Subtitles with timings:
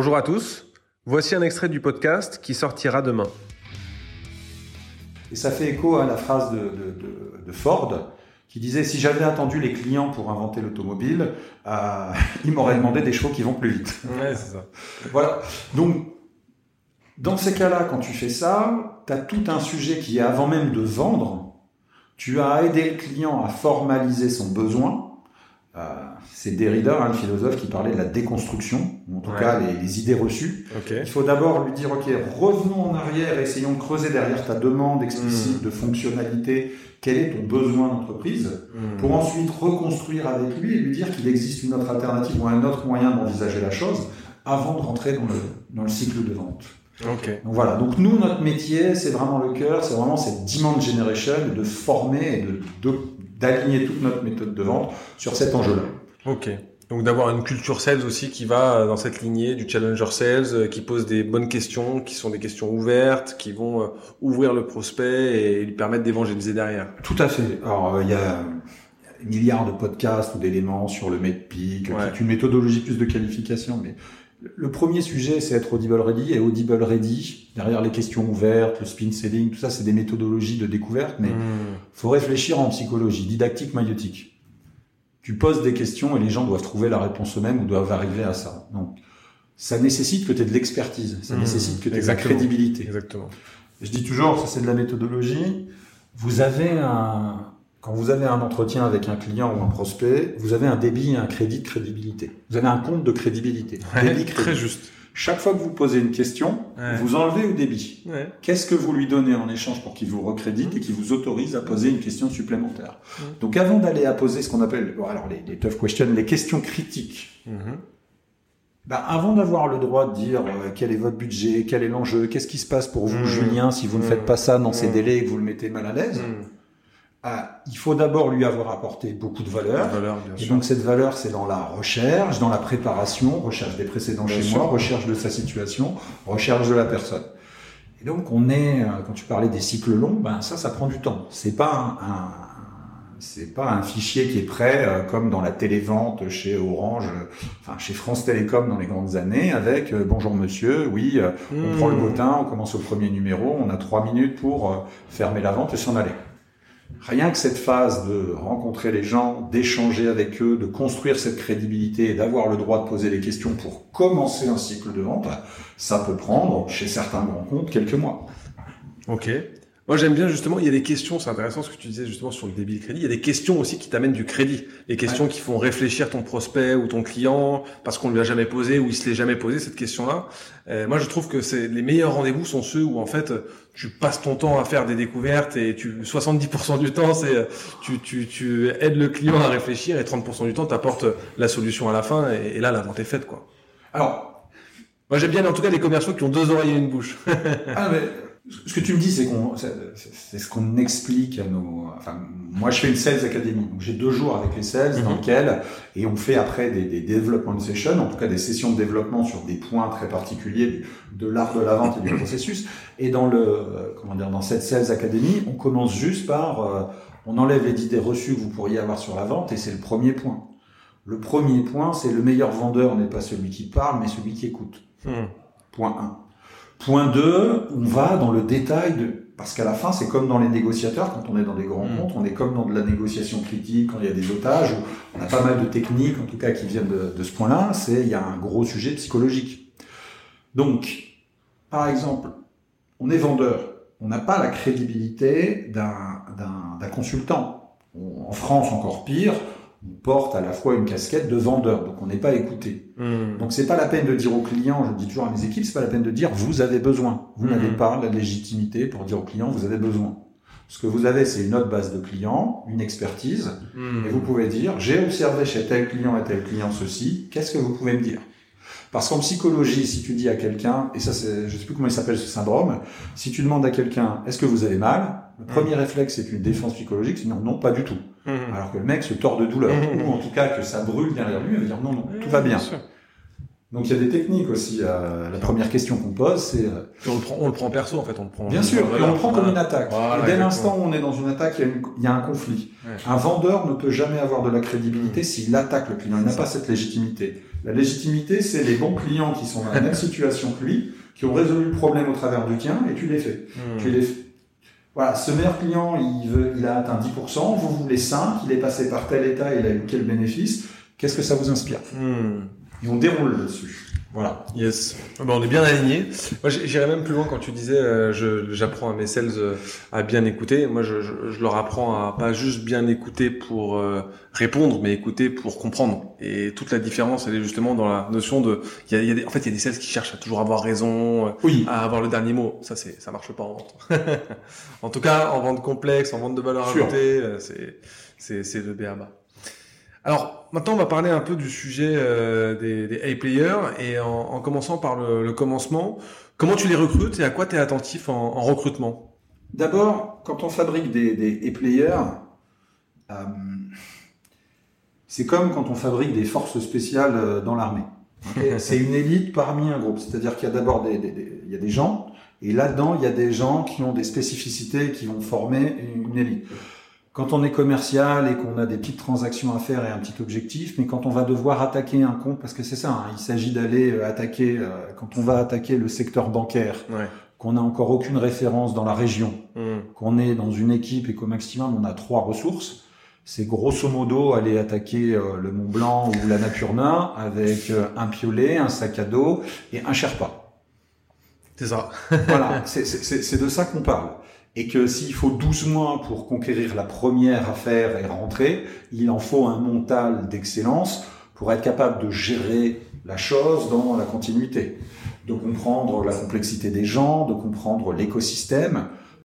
[0.00, 0.64] Bonjour à tous,
[1.06, 3.26] voici un extrait du podcast qui sortira demain.
[5.32, 8.12] Et ça fait écho à la phrase de, de, de, Ford
[8.46, 11.32] qui disait si j'avais attendu les clients pour inventer l'automobile,
[11.66, 12.12] euh,
[12.44, 14.00] ils m'auraient demandé des chevaux qui vont plus vite.
[14.20, 14.66] Ouais, c'est ça.
[15.10, 15.40] voilà.
[15.74, 16.06] Donc,
[17.16, 20.46] dans ces cas-là, quand tu fais ça, tu as tout un sujet qui est avant
[20.46, 21.56] même de vendre.
[22.16, 25.07] Tu as aidé le client à formaliser son besoin
[26.32, 28.78] c'est Derrida, hein, le philosophe, qui parlait de la déconstruction,
[29.08, 30.66] ou en tout cas les, idées reçues.
[30.90, 32.04] Il faut d'abord lui dire, ok,
[32.38, 35.64] revenons en arrière, essayons de creuser derrière ta demande explicite hmm.
[35.64, 39.00] de fonctionnalité, quel est ton besoin d'entreprise, hmm.
[39.00, 42.62] pour ensuite reconstruire avec lui et lui dire qu'il existe une autre alternative ou un
[42.64, 44.06] autre moyen d'envisager la chose
[44.44, 46.64] avant de rentrer dans le, dans le cycle de vente.
[47.00, 47.40] Okay.
[47.44, 47.76] Donc voilà.
[47.76, 52.38] Donc nous, notre métier, c'est vraiment le cœur, c'est vraiment cette demand generation de former
[52.38, 52.98] et de, de
[53.38, 55.82] d'aligner toute notre méthode de vente sur cet enjeu-là.
[56.26, 56.50] Ok.
[56.88, 60.68] Donc d'avoir une culture sales aussi qui va dans cette lignée du challenger sales, euh,
[60.68, 63.86] qui pose des bonnes questions, qui sont des questions ouvertes, qui vont euh,
[64.22, 66.88] ouvrir le prospect et lui permettre d'évangéliser derrière.
[67.02, 67.58] Tout à fait.
[67.62, 68.42] Alors euh, il y a
[69.22, 73.78] milliards de podcasts ou d'éléments sur le MedPeak, qui est une méthodologie plus de qualification,
[73.82, 73.96] mais
[74.40, 76.32] le premier sujet, c'est être audible ready.
[76.32, 80.58] Et audible ready, derrière les questions ouvertes, le spin selling, tout ça, c'est des méthodologies
[80.58, 81.16] de découverte.
[81.18, 81.78] Mais hmm.
[81.92, 84.40] faut réfléchir en psychologie, didactique, maïotique.
[85.22, 88.22] Tu poses des questions et les gens doivent trouver la réponse eux-mêmes ou doivent arriver
[88.22, 88.68] à ça.
[88.72, 88.98] Donc,
[89.56, 91.18] ça nécessite que tu aies de l'expertise.
[91.22, 91.40] Ça hmm.
[91.40, 92.84] nécessite que tu aies de la crédibilité.
[92.84, 93.28] Exactement.
[93.80, 95.68] Je dis toujours, ça c'est de la méthodologie.
[96.16, 100.52] Vous avez un, quand vous avez un entretien avec un client ou un prospect, vous
[100.52, 102.30] avez un débit et un crédit de crédibilité.
[102.50, 103.78] Vous avez un compte de crédibilité.
[104.02, 104.90] débit, Très juste.
[105.14, 106.60] Chaque fois que vous posez une question,
[107.00, 108.04] vous enlevez au débit.
[108.40, 111.56] Qu'est-ce que vous lui donnez en échange pour qu'il vous recrédite et qu'il vous autorise
[111.56, 112.98] à poser une question supplémentaire
[113.40, 117.42] Donc avant d'aller à poser ce qu'on appelle, alors les, tough questions, les questions critiques,
[117.46, 117.78] mhm.
[118.86, 122.28] bah, avant d'avoir le droit de dire euh, quel est votre budget, quel est l'enjeu,
[122.28, 123.26] qu'est-ce qui se passe pour vous, mhm.
[123.26, 125.68] Julien, si vous ne faites pas ça dans ces délais et que vous le mettez
[125.68, 126.20] mal à l'aise,
[127.30, 129.88] ah, il faut d'abord lui avoir apporté beaucoup de valeur.
[130.38, 134.42] et donc cette valeur, c'est dans la recherche, dans la préparation, recherche des précédents chez
[134.54, 135.94] moi, recherche de sa situation,
[136.26, 137.24] recherche de la personne.
[138.00, 140.86] Et donc on est, euh, quand tu parlais des cycles longs, ben ça, ça prend
[140.86, 141.26] du temps.
[141.30, 142.30] C'est pas un,
[143.18, 147.10] c'est pas un fichier qui est prêt euh, comme dans la télévente chez Orange,
[147.60, 151.20] enfin chez France Télécom dans les grandes années, avec euh, bonjour monsieur, oui,
[151.52, 152.00] on prend le hmm.
[152.00, 155.76] bottin, on commence au premier numéro, on a trois minutes pour fermer la vente et
[155.76, 156.12] s'en aller.
[157.00, 162.10] Rien que cette phase de rencontrer les gens, d'échanger avec eux, de construire cette crédibilité
[162.10, 165.28] et d'avoir le droit de poser les questions pour commencer un cycle de vente,
[165.76, 168.26] ça peut prendre, chez certains grands comptes, quelques mois.
[169.06, 169.30] Ok.
[169.88, 172.04] Moi, j'aime bien justement, il y a des questions, c'est intéressant ce que tu disais
[172.04, 174.26] justement sur le débit de crédit, il y a des questions aussi qui t'amènent du
[174.26, 178.22] crédit, des questions qui font réfléchir ton prospect ou ton client parce qu'on lui a
[178.22, 180.28] jamais posé ou il se l'est jamais posé cette question-là.
[180.68, 183.32] Euh, moi, je trouve que c'est les meilleurs rendez-vous sont ceux où en fait
[183.72, 187.48] tu passes ton temps à faire des découvertes et tu 70% du temps c'est
[187.80, 191.06] tu, tu, tu aides le client à réfléchir et 30% du temps tu apportes
[191.38, 193.46] la solution à la fin et, là la vente est faite quoi.
[193.94, 194.50] Alors,
[195.08, 197.16] moi j'aime bien en tout cas les commerciaux qui ont deux oreilles et une bouche.
[197.74, 198.27] ah mais
[198.66, 201.88] ce que tu me dis, c'est qu'on, c'est ce qu'on explique à nos.
[201.96, 202.18] Enfin,
[202.50, 205.16] moi, je fais une sales academy, donc j'ai deux jours avec les sales dans mhm.
[205.16, 205.62] lesquels
[205.96, 209.24] et on fait après des, des development sessions, en tout cas des sessions de développement
[209.24, 210.82] sur des points très particuliers
[211.12, 212.66] de l'art de la vente et du processus.
[212.98, 216.82] Et dans le, comment dire, dans cette sales academy, on commence juste par, euh,
[217.26, 219.78] on enlève les idées reçues que vous pourriez avoir sur la vente et c'est le
[219.78, 220.44] premier point.
[221.04, 224.46] Le premier point, c'est le meilleur vendeur n'est pas celui qui parle, mais celui qui
[224.46, 224.82] écoute.
[225.04, 225.26] Hmm.
[225.72, 226.27] Point 1.
[226.78, 229.24] Point 2, on va dans le détail de...
[229.36, 231.84] Parce qu'à la fin, c'est comme dans les négociateurs, quand on est dans des grands
[231.86, 231.96] mm.
[231.96, 234.74] comptes, on est comme dans de la négociation critique, quand il y a des otages,
[235.16, 238.00] on a pas mal de techniques, en tout cas, qui viennent de, ce point-là, c'est
[238.02, 239.72] il y a un gros sujet psychologique.
[240.54, 241.14] Donc,
[241.70, 242.30] par exemple,
[242.98, 243.60] on est vendeur,
[244.00, 247.76] on n'a pas la crédibilité d'un consultant.
[247.94, 249.34] en France, encore pire,
[249.86, 252.92] on porte à la fois une casquette de vendeur, donc on n'est pas écouté.
[252.96, 253.38] Hmm.
[253.38, 255.64] Donc c'est pas la peine de dire au client, je dis toujours à mes équipes,
[255.64, 257.28] c'est pas la peine de dire vous avez besoin.
[257.36, 257.50] Vous hmm.
[257.50, 260.18] n'avez pas la légitimité pour dire au client vous avez besoin.
[260.70, 264.06] Ce que vous avez, c'est une autre base de clients, une expertise, hmm.
[264.06, 267.58] et vous pouvez dire j'ai observé chez tel client et tel client ceci, qu'est-ce que
[267.58, 268.20] vous pouvez me dire?
[268.90, 271.88] Parce qu'en psychologie, si tu dis à quelqu'un, et ça c'est, je sais plus comment
[271.88, 272.80] il s'appelle ce syndrome,
[273.14, 275.22] si tu demandes à quelqu'un, est-ce que vous avez mal?
[275.38, 277.98] Le premier réflexe, c'est une défense psychologique, c'est non, non, pas du tout.
[278.54, 279.72] Alors que le mec se tord de douleur,
[280.04, 282.28] ou en tout cas que ça brûle derrière lui, il va dire non, non, tout
[282.28, 282.58] va bien.
[283.70, 284.80] Donc il y a des techniques aussi.
[284.82, 286.64] Euh, la première question qu'on pose, c'est...
[286.64, 288.48] Euh, on, le prend, on le prend perso en fait, on le prend...
[288.48, 289.92] Bien sûr, et on le prend comme une attaque.
[289.92, 292.14] et dès l'instant où on est dans une attaque, il y a, il y a
[292.14, 292.72] un conflit.
[293.06, 296.16] Un vendeur ne peut jamais avoir de la crédibilité s'il attaque le client.
[296.18, 297.42] Il n'a pas cette légitimité.
[297.64, 301.24] La légitimité, c'est les bons clients qui sont dans la même situation que lui, qui
[301.24, 303.46] ont résolu le problème au travers du tien, et tu les fais.
[303.56, 303.78] Hmm.
[303.78, 304.14] Tu les fais.
[304.94, 308.56] Voilà, ce meilleur client, il, veut, il a atteint 10%, vous voulez 5, il est
[308.56, 310.64] passé par tel état, il a eu quel bénéfice.
[310.96, 311.78] Qu'est-ce que ça vous inspire?
[311.94, 312.46] Hmm.
[312.82, 313.88] Et on déroule là-dessus.
[314.14, 314.46] Voilà.
[314.56, 314.96] Yes.
[315.18, 316.06] Ben, on est bien alignés.
[316.42, 319.54] Moi, j'irais même plus loin quand tu disais, euh, j'apprends à mes sales euh,
[319.92, 320.66] à bien écouter.
[320.66, 324.00] Moi, je, je, je, leur apprends à pas juste bien écouter pour euh,
[324.32, 326.16] répondre, mais écouter pour comprendre.
[326.20, 329.14] Et toute la différence, elle est justement dans la notion de, y a, y a
[329.14, 331.66] des, en fait, il y a des sales qui cherchent à toujours avoir raison, oui.
[331.68, 332.58] à avoir le dernier mot.
[332.62, 333.74] Ça, c'est, ça marche pas en vente.
[334.82, 337.76] en tout cas, en vente complexe, en vente de valeur ajoutée, c'est,
[338.16, 339.10] c'est, c'est le BABA.
[340.08, 344.40] Alors maintenant, on va parler un peu du sujet euh, des, des A-players et en,
[344.40, 345.98] commençant par le, commencement.
[346.38, 349.18] Comment tu les recrutes et à quoi tu es attentif en, recrutement?
[349.52, 352.04] D'abord, quand on fabrique des, des A-players,
[353.10, 353.24] euh,
[355.06, 357.84] c'est comme quand on fabrique des forces spéciales euh, dans l'armée.
[358.56, 359.98] c'est une élite parmi un groupe.
[359.98, 362.06] C'est-à-dire qu'il y a d'abord des, des, il y a des gens,
[362.40, 366.16] et là-dedans, il y a des gens qui ont des spécificités qui vont former une
[366.16, 366.46] élite
[367.18, 370.14] quand on est commercial et qu'on a des petites transactions à faire et un petit
[370.22, 373.18] objectif, mais quand on va devoir attaquer un compte, parce que c'est ça, hein, il
[373.18, 376.76] s'agit d'aller euh, attaquer, euh, quand on va attaquer le secteur bancaire,
[377.36, 379.94] qu'on n'a encore aucune référence dans la région, hmm.
[379.96, 382.84] qu'on est dans une équipe et qu'au maximum on a trois ressources,
[383.24, 388.58] c'est grosso modo aller attaquer euh, le Mont Blanc ou la Napurna avec un piolet,
[388.58, 389.42] un sac à dos
[389.72, 390.52] et un Sherpa.
[391.56, 391.90] C'est ça.
[392.28, 394.10] voilà, c'est de ça qu'on parle
[394.58, 399.20] et que s'il faut 12 mois pour conquérir la première affaire et rentrer, il en
[399.20, 401.04] faut un mental d'excellence
[401.36, 404.78] pour être capable de gérer la chose dans la continuité,
[405.28, 408.88] de comprendre la complexité des gens, de comprendre l'écosystème,